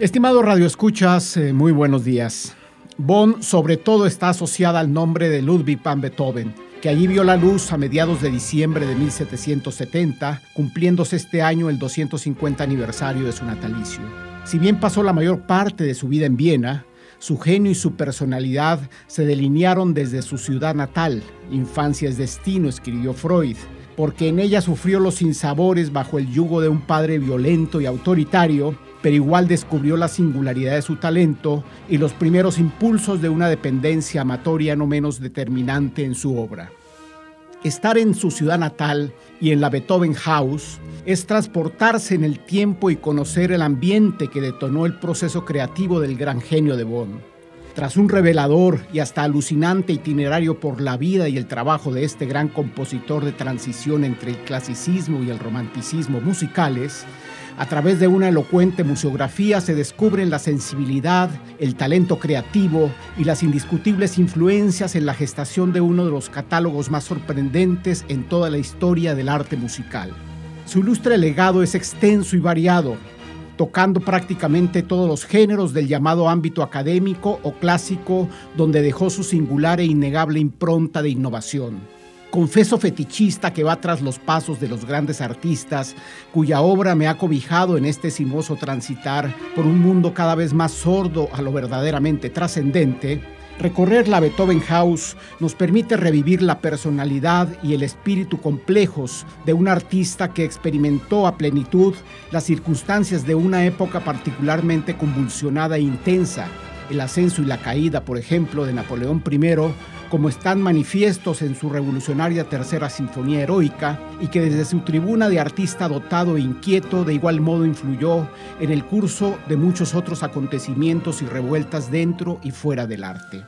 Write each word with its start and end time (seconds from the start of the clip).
Estimado 0.00 0.40
Radio 0.40 0.64
Escuchas, 0.64 1.36
eh, 1.36 1.52
muy 1.52 1.72
buenos 1.72 2.04
días. 2.04 2.56
Bonn 2.96 3.42
sobre 3.42 3.76
todo 3.76 4.06
está 4.06 4.30
asociada 4.30 4.80
al 4.80 4.90
nombre 4.94 5.28
de 5.28 5.42
Ludwig 5.42 5.82
van 5.82 6.00
Beethoven, 6.00 6.54
que 6.80 6.88
allí 6.88 7.06
vio 7.06 7.22
la 7.22 7.36
luz 7.36 7.70
a 7.70 7.76
mediados 7.76 8.22
de 8.22 8.30
diciembre 8.30 8.86
de 8.86 8.94
1770, 8.94 10.40
cumpliéndose 10.54 11.16
este 11.16 11.42
año 11.42 11.68
el 11.68 11.78
250 11.78 12.64
aniversario 12.64 13.26
de 13.26 13.32
su 13.32 13.44
natalicio. 13.44 14.00
Si 14.44 14.58
bien 14.58 14.80
pasó 14.80 15.02
la 15.02 15.12
mayor 15.12 15.42
parte 15.42 15.84
de 15.84 15.94
su 15.94 16.08
vida 16.08 16.24
en 16.24 16.38
Viena, 16.38 16.86
su 17.18 17.38
genio 17.38 17.70
y 17.70 17.74
su 17.74 17.92
personalidad 17.96 18.80
se 19.06 19.26
delinearon 19.26 19.92
desde 19.92 20.22
su 20.22 20.38
ciudad 20.38 20.74
natal. 20.74 21.22
Infancia 21.50 22.08
es 22.08 22.16
destino, 22.16 22.70
escribió 22.70 23.12
Freud, 23.12 23.58
porque 24.00 24.28
en 24.28 24.38
ella 24.38 24.62
sufrió 24.62 24.98
los 24.98 25.16
sinsabores 25.16 25.92
bajo 25.92 26.18
el 26.18 26.32
yugo 26.32 26.62
de 26.62 26.70
un 26.70 26.80
padre 26.80 27.18
violento 27.18 27.82
y 27.82 27.84
autoritario 27.84 28.74
pero 29.02 29.14
igual 29.14 29.46
descubrió 29.46 29.98
la 29.98 30.08
singularidad 30.08 30.74
de 30.74 30.80
su 30.80 30.96
talento 30.96 31.64
y 31.86 31.98
los 31.98 32.14
primeros 32.14 32.56
impulsos 32.58 33.20
de 33.20 33.28
una 33.28 33.50
dependencia 33.50 34.22
amatoria 34.22 34.74
no 34.74 34.86
menos 34.86 35.20
determinante 35.20 36.02
en 36.02 36.14
su 36.14 36.38
obra. 36.38 36.72
Estar 37.62 37.98
en 37.98 38.14
su 38.14 38.30
ciudad 38.30 38.58
natal 38.58 39.12
y 39.38 39.50
en 39.50 39.60
la 39.60 39.68
Beethoven 39.68 40.14
House 40.14 40.78
es 41.04 41.26
transportarse 41.26 42.14
en 42.14 42.24
el 42.24 42.38
tiempo 42.38 42.88
y 42.88 42.96
conocer 42.96 43.52
el 43.52 43.60
ambiente 43.60 44.28
que 44.28 44.40
detonó 44.40 44.86
el 44.86 44.98
proceso 44.98 45.44
creativo 45.44 46.00
del 46.00 46.16
gran 46.16 46.40
genio 46.40 46.78
de 46.78 46.84
Bonn. 46.84 47.29
Tras 47.80 47.96
un 47.96 48.10
revelador 48.10 48.80
y 48.92 48.98
hasta 48.98 49.22
alucinante 49.22 49.94
itinerario 49.94 50.60
por 50.60 50.82
la 50.82 50.98
vida 50.98 51.30
y 51.30 51.38
el 51.38 51.46
trabajo 51.46 51.94
de 51.94 52.04
este 52.04 52.26
gran 52.26 52.48
compositor 52.48 53.24
de 53.24 53.32
transición 53.32 54.04
entre 54.04 54.32
el 54.32 54.36
clasicismo 54.40 55.22
y 55.22 55.30
el 55.30 55.38
romanticismo 55.38 56.20
musicales, 56.20 57.06
a 57.56 57.64
través 57.64 57.98
de 57.98 58.06
una 58.06 58.28
elocuente 58.28 58.84
museografía 58.84 59.62
se 59.62 59.74
descubren 59.74 60.28
la 60.28 60.38
sensibilidad, 60.38 61.30
el 61.58 61.74
talento 61.74 62.18
creativo 62.18 62.90
y 63.16 63.24
las 63.24 63.42
indiscutibles 63.42 64.18
influencias 64.18 64.94
en 64.94 65.06
la 65.06 65.14
gestación 65.14 65.72
de 65.72 65.80
uno 65.80 66.04
de 66.04 66.10
los 66.10 66.28
catálogos 66.28 66.90
más 66.90 67.04
sorprendentes 67.04 68.04
en 68.08 68.24
toda 68.24 68.50
la 68.50 68.58
historia 68.58 69.14
del 69.14 69.30
arte 69.30 69.56
musical. 69.56 70.12
Su 70.66 70.80
ilustre 70.80 71.16
legado 71.16 71.62
es 71.62 71.74
extenso 71.74 72.36
y 72.36 72.40
variado, 72.40 72.98
tocando 73.60 74.00
prácticamente 74.00 74.82
todos 74.82 75.06
los 75.06 75.26
géneros 75.26 75.74
del 75.74 75.86
llamado 75.86 76.30
ámbito 76.30 76.62
académico 76.62 77.40
o 77.42 77.52
clásico, 77.52 78.26
donde 78.56 78.80
dejó 78.80 79.10
su 79.10 79.22
singular 79.22 79.80
e 79.80 79.84
innegable 79.84 80.40
impronta 80.40 81.02
de 81.02 81.10
innovación. 81.10 81.78
Confeso 82.30 82.78
fetichista 82.78 83.52
que 83.52 83.62
va 83.62 83.78
tras 83.78 84.00
los 84.00 84.18
pasos 84.18 84.60
de 84.60 84.68
los 84.68 84.86
grandes 84.86 85.20
artistas, 85.20 85.94
cuya 86.32 86.62
obra 86.62 86.94
me 86.94 87.06
ha 87.06 87.18
cobijado 87.18 87.76
en 87.76 87.84
este 87.84 88.10
sinuoso 88.10 88.56
transitar 88.56 89.36
por 89.54 89.66
un 89.66 89.78
mundo 89.78 90.14
cada 90.14 90.34
vez 90.34 90.54
más 90.54 90.72
sordo 90.72 91.28
a 91.34 91.42
lo 91.42 91.52
verdaderamente 91.52 92.30
trascendente, 92.30 93.20
recorrer 93.60 94.08
la 94.08 94.20
Beethoven 94.20 94.60
House 94.60 95.16
nos 95.38 95.54
permite 95.54 95.96
revivir 95.96 96.40
la 96.40 96.60
personalidad 96.60 97.48
y 97.62 97.74
el 97.74 97.82
espíritu 97.82 98.40
complejos 98.40 99.26
de 99.44 99.52
un 99.52 99.68
artista 99.68 100.32
que 100.32 100.44
experimentó 100.44 101.26
a 101.26 101.36
plenitud 101.36 101.94
las 102.32 102.44
circunstancias 102.44 103.26
de 103.26 103.34
una 103.34 103.66
época 103.66 104.00
particularmente 104.00 104.96
convulsionada 104.96 105.76
e 105.76 105.82
intensa, 105.82 106.48
el 106.90 107.00
ascenso 107.00 107.42
y 107.42 107.44
la 107.44 107.58
caída, 107.58 108.04
por 108.04 108.16
ejemplo, 108.18 108.64
de 108.64 108.72
Napoleón 108.72 109.22
I, 109.30 109.40
como 110.10 110.28
están 110.28 110.60
manifiestos 110.60 111.40
en 111.40 111.54
su 111.54 111.70
revolucionaria 111.70 112.48
tercera 112.48 112.90
sinfonía 112.90 113.42
heroica 113.42 114.00
y 114.20 114.26
que 114.26 114.40
desde 114.40 114.64
su 114.64 114.80
tribuna 114.80 115.28
de 115.28 115.38
artista 115.38 115.88
dotado 115.88 116.36
e 116.36 116.40
inquieto 116.40 117.04
de 117.04 117.14
igual 117.14 117.40
modo 117.40 117.64
influyó 117.64 118.28
en 118.58 118.72
el 118.72 118.84
curso 118.84 119.38
de 119.48 119.56
muchos 119.56 119.94
otros 119.94 120.24
acontecimientos 120.24 121.22
y 121.22 121.26
revueltas 121.26 121.92
dentro 121.92 122.40
y 122.42 122.50
fuera 122.50 122.88
del 122.88 123.04
arte. 123.04 123.44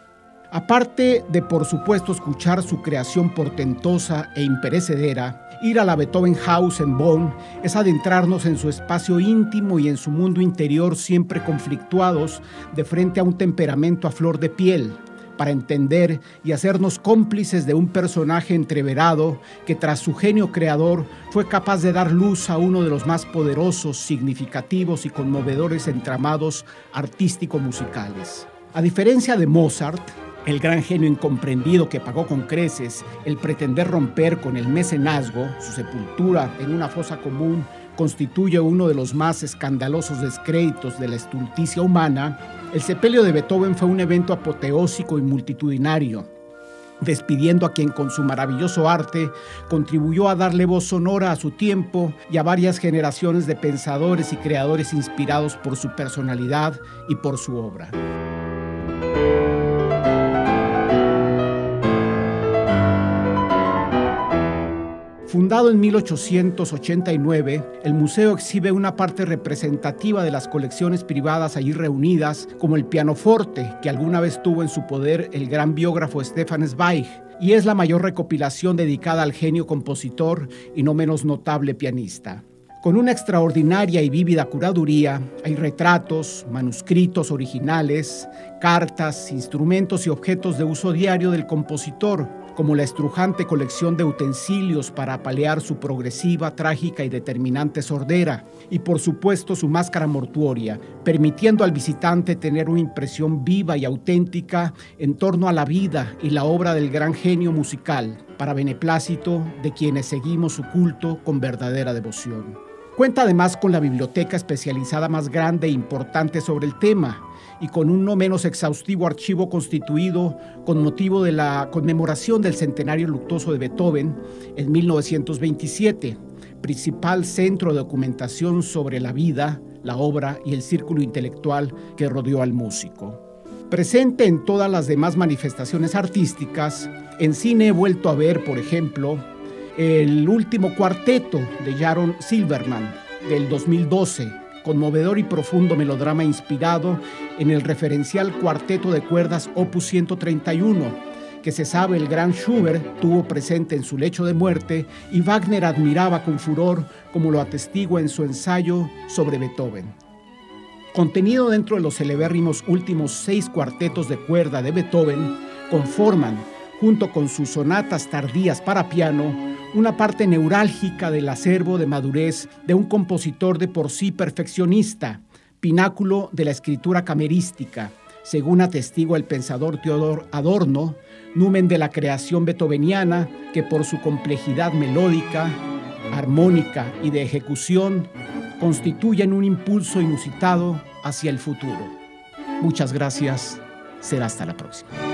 Aparte 0.55 1.25
de 1.31 1.41
por 1.41 1.65
supuesto 1.65 2.13
escuchar 2.13 2.63
su 2.63 2.83
creación 2.83 3.31
portentosa 3.31 4.29
e 4.37 4.43
imperecedera, 4.43 5.49
ir 5.63 5.81
a 5.81 5.85
la 5.87 5.97
Beethoven 5.97 6.35
House 6.35 6.81
en 6.81 6.99
Bonn 6.99 7.33
es 7.63 7.75
adentrarnos 7.75 8.45
en 8.45 8.59
su 8.59 8.69
espacio 8.69 9.19
íntimo 9.19 9.79
y 9.79 9.89
en 9.89 9.97
su 9.97 10.11
mundo 10.11 10.43
interior 10.43 10.95
siempre 10.95 11.43
conflictuados 11.43 12.43
de 12.77 12.85
frente 12.85 13.19
a 13.19 13.23
un 13.23 13.39
temperamento 13.39 14.07
a 14.07 14.11
flor 14.11 14.39
de 14.39 14.51
piel, 14.51 14.93
para 15.39 15.53
entender 15.53 16.21
y 16.45 16.53
hacernos 16.53 16.99
cómplices 16.99 17.65
de 17.65 17.73
un 17.73 17.89
personaje 17.89 18.55
entreverado 18.55 19.41
que 19.65 19.75
tras 19.75 20.01
su 20.01 20.13
genio 20.13 20.53
creador 20.53 21.07
fue 21.31 21.49
capaz 21.49 21.81
de 21.81 21.95
dar 21.95 22.13
luz 22.13 22.51
a 22.51 22.59
uno 22.59 22.83
de 22.83 22.91
los 22.91 23.07
más 23.07 23.25
poderosos, 23.25 23.97
significativos 23.97 25.07
y 25.07 25.09
conmovedores 25.09 25.89
entramados 25.89 26.67
artístico-musicales. 26.93 28.47
A 28.75 28.83
diferencia 28.83 29.37
de 29.37 29.47
Mozart, 29.47 30.03
el 30.47 30.59
gran 30.59 30.83
genio 30.83 31.09
incomprendido 31.09 31.89
que 31.89 32.01
pagó 32.01 32.27
con 32.27 32.43
creces 32.43 33.05
el 33.25 33.37
pretender 33.37 33.89
romper 33.89 34.41
con 34.41 34.57
el 34.57 34.69
mecenazgo, 34.69 35.49
su 35.61 35.73
sepultura 35.73 36.55
en 36.59 36.75
una 36.75 36.89
fosa 36.89 37.19
común, 37.19 37.65
constituye 37.97 38.59
uno 38.59 38.89
de 38.89 38.95
los 38.95 39.15
más 39.15 39.43
escandalosos 39.43 40.21
descréditos 40.21 40.99
de 40.99 41.09
la 41.09 41.17
estulticia 41.17 41.83
humana, 41.83 42.39
el 42.73 42.81
sepelio 42.81 43.23
de 43.23 43.33
Beethoven 43.33 43.77
fue 43.77 43.89
un 43.89 44.01
evento 44.01 44.33
apoteósico 44.33 45.19
y 45.19 45.23
multitudinario, 45.23 46.27
despidiendo 47.01 47.67
a 47.67 47.73
quien 47.73 47.91
con 47.91 48.11
su 48.11 48.23
maravilloso 48.23 48.89
arte 48.89 49.31
contribuyó 49.69 50.29
a 50.29 50.35
darle 50.35 50.65
voz 50.65 50.85
sonora 50.85 51.33
a 51.33 51.37
su 51.37 51.51
tiempo 51.51 52.13
y 52.31 52.39
a 52.39 52.43
varias 52.43 52.79
generaciones 52.79 53.47
de 53.47 53.57
pensadores 53.57 54.33
y 54.33 54.37
creadores 54.37 54.93
inspirados 54.93 55.57
por 55.57 55.77
su 55.77 55.95
personalidad 55.95 56.81
y 57.09 57.17
por 57.17 57.39
su 57.39 57.57
obra. 57.57 57.91
Fundado 65.53 65.71
en 65.71 65.81
1889, 65.81 67.63
el 67.85 67.93
museo 67.93 68.33
exhibe 68.33 68.73
una 68.73 68.97
parte 68.97 69.27
representativa 69.27 70.25
de 70.25 70.31
las 70.31 70.49
colecciones 70.49 71.05
privadas 71.05 71.59
allí 71.59 71.75
reunidas, 71.75 72.49
como 72.59 72.75
el 72.75 72.87
pianoforte 72.87 73.71
que 73.83 73.91
alguna 73.91 74.21
vez 74.21 74.43
tuvo 74.43 74.63
en 74.63 74.71
su 74.71 74.87
poder 74.87 75.29
el 75.35 75.51
gran 75.51 75.75
biógrafo 75.75 76.25
Stefan 76.25 76.67
Zweig, 76.67 77.07
y 77.39 77.53
es 77.53 77.67
la 77.67 77.75
mayor 77.75 78.01
recopilación 78.01 78.79
dedicada 78.79 79.23
al 79.23 79.35
genio 79.35 79.67
compositor 79.67 80.49
y 80.75 80.85
no 80.85 80.95
menos 80.95 81.27
notable 81.27 81.75
pianista. 81.75 82.43
Con 82.83 82.97
una 82.97 83.13
extraordinaria 83.13 84.01
y 84.01 84.09
vívida 84.09 84.47
curaduría, 84.47 85.21
hay 85.45 85.55
retratos, 85.55 86.47
manuscritos 86.51 87.31
originales, 87.31 88.27
cartas, 88.59 89.31
instrumentos 89.31 90.07
y 90.07 90.09
objetos 90.09 90.57
de 90.57 90.65
uso 90.65 90.93
diario 90.93 91.31
del 91.31 91.47
compositor, 91.47 92.27
como 92.55 92.75
la 92.75 92.83
estrujante 92.83 93.47
colección 93.47 93.97
de 93.97 94.05
utensilios 94.05 94.91
para 94.91 95.15
apalear 95.15 95.61
su 95.61 95.77
progresiva, 95.77 96.55
trágica 96.55 97.05
y 97.05 97.09
determinante 97.09 97.83
sordera, 97.83 98.45
y 98.71 98.81
por 98.81 98.99
supuesto 98.99 99.57
su 99.57 99.69
máscara 99.69 100.07
mortuoria, 100.07 100.81
permitiendo 101.05 101.65
al 101.65 101.73
visitante 101.73 102.37
tener 102.37 102.69
una 102.69 102.81
impresión 102.81 103.45
viva 103.45 103.77
y 103.77 103.85
auténtica 103.85 104.75
en 104.99 105.15
torno 105.15 105.49
a 105.49 105.53
la 105.53 105.65
vida 105.65 106.17
y 106.23 106.31
la 106.31 106.45
obra 106.45 106.75
del 106.75 106.91
gran 106.91 107.15
genio 107.15 107.53
musical, 107.53 108.19
para 108.39 108.55
beneplácito 108.55 109.43
de 109.63 109.73
quienes 109.73 110.07
seguimos 110.07 110.55
su 110.55 110.63
culto 110.65 111.23
con 111.25 111.41
verdadera 111.41 111.95
devoción. 111.95 112.72
Cuenta 112.97 113.23
además 113.23 113.57
con 113.57 113.73
la 113.73 113.81
biblioteca 113.81 114.37
especializada 114.37 115.09
más 115.09 115.31
grande 115.31 115.67
e 115.67 115.71
importante 115.71 116.43
sobre 116.43 116.67
el 116.67 116.79
tema, 116.79 117.23
y 117.59 117.69
con 117.69 117.89
un 117.89 118.05
no 118.05 118.17
menos 118.17 118.45
exhaustivo 118.45 119.07
archivo 119.07 119.49
constituido 119.49 120.37
con 120.67 120.83
motivo 120.83 121.23
de 121.23 121.33
la 121.33 121.71
conmemoración 121.73 122.43
del 122.43 122.55
centenario 122.55 123.09
luctuoso 123.09 123.53
de 123.53 123.59
Beethoven 123.59 124.15
en 124.57 124.71
1927, 124.71 126.19
principal 126.61 127.25
centro 127.25 127.73
de 127.73 127.79
documentación 127.79 128.63
sobre 128.63 129.01
la 129.01 129.13
vida, 129.13 129.63
la 129.83 129.97
obra 129.97 130.39
y 130.45 130.53
el 130.53 130.61
círculo 130.61 131.01
intelectual 131.03 131.73
que 131.97 132.11
rodeó 132.11 132.43
al 132.43 132.53
músico. 132.53 133.19
Presente 133.71 134.27
en 134.27 134.45
todas 134.45 134.71
las 134.71 134.87
demás 134.87 135.17
manifestaciones 135.17 135.95
artísticas, 135.95 136.91
en 137.21 137.33
cine 137.33 137.69
he 137.69 137.73
vuelto 137.73 138.11
a 138.11 138.15
ver, 138.15 138.45
por 138.45 138.59
ejemplo, 138.59 139.19
el 139.77 140.29
último 140.29 140.75
cuarteto 140.75 141.41
de 141.65 141.73
Jaron 141.75 142.15
Silverman 142.19 142.93
del 143.29 143.49
2012, 143.49 144.31
conmovedor 144.65 145.19
y 145.19 145.23
profundo 145.23 145.77
melodrama 145.77 146.25
inspirado 146.25 147.01
en 147.39 147.51
el 147.51 147.63
referencial 147.63 148.33
cuarteto 148.33 148.91
de 148.91 149.01
cuerdas 149.01 149.49
Opus 149.55 149.87
131, 149.87 151.13
que 151.43 151.53
se 151.53 151.65
sabe 151.65 151.97
el 151.97 152.07
gran 152.07 152.33
Schubert 152.33 153.01
tuvo 153.01 153.27
presente 153.27 153.75
en 153.75 153.83
su 153.83 153.97
lecho 153.97 154.25
de 154.25 154.35
muerte 154.35 154.87
y 155.11 155.23
Wagner 155.23 155.65
admiraba 155.65 156.23
con 156.23 156.39
furor 156.39 156.85
como 157.13 157.31
lo 157.31 157.41
atestigua 157.41 158.01
en 158.01 158.09
su 158.09 158.25
ensayo 158.25 158.89
sobre 159.09 159.39
Beethoven. 159.39 159.87
Contenido 160.95 161.49
dentro 161.49 161.77
de 161.77 161.83
los 161.83 161.95
celebérrimos 161.95 162.63
últimos 162.69 163.13
seis 163.13 163.49
cuartetos 163.49 164.11
de 164.11 164.19
cuerda 164.19 164.61
de 164.61 164.73
Beethoven, 164.73 165.39
conforman, 165.71 166.37
junto 166.81 167.11
con 167.11 167.29
sus 167.29 167.49
sonatas 167.51 168.09
tardías 168.09 168.61
para 168.61 168.91
piano, 168.91 169.52
una 169.75 169.97
parte 169.97 170.27
neurálgica 170.27 171.11
del 171.11 171.29
acervo 171.29 171.79
de 171.79 171.87
madurez 171.87 172.49
de 172.67 172.75
un 172.75 172.85
compositor 172.85 173.59
de 173.59 173.69
por 173.69 173.91
sí 173.91 174.13
perfeccionista, 174.13 175.21
pináculo 175.61 176.29
de 176.33 176.45
la 176.45 176.51
escritura 176.51 177.05
camerística, 177.05 177.91
según 178.23 178.61
atestigua 178.61 179.17
el 179.17 179.25
pensador 179.25 179.79
Teodor 179.81 180.29
Adorno, 180.31 180.95
numen 181.35 181.69
de 181.69 181.79
la 181.79 181.91
creación 181.91 182.45
beethoveniana 182.45 183.29
que 183.53 183.63
por 183.63 183.85
su 183.85 184.01
complejidad 184.01 184.73
melódica, 184.73 185.51
armónica 186.13 186.93
y 187.03 187.11
de 187.11 187.23
ejecución 187.23 188.09
constituyen 188.61 189.33
un 189.33 189.45
impulso 189.45 190.01
inusitado 190.01 190.81
hacia 191.03 191.31
el 191.31 191.39
futuro. 191.39 191.91
Muchas 192.61 192.93
gracias. 192.93 193.61
Será 194.01 194.27
hasta 194.27 194.47
la 194.47 194.57
próxima. 194.57 195.12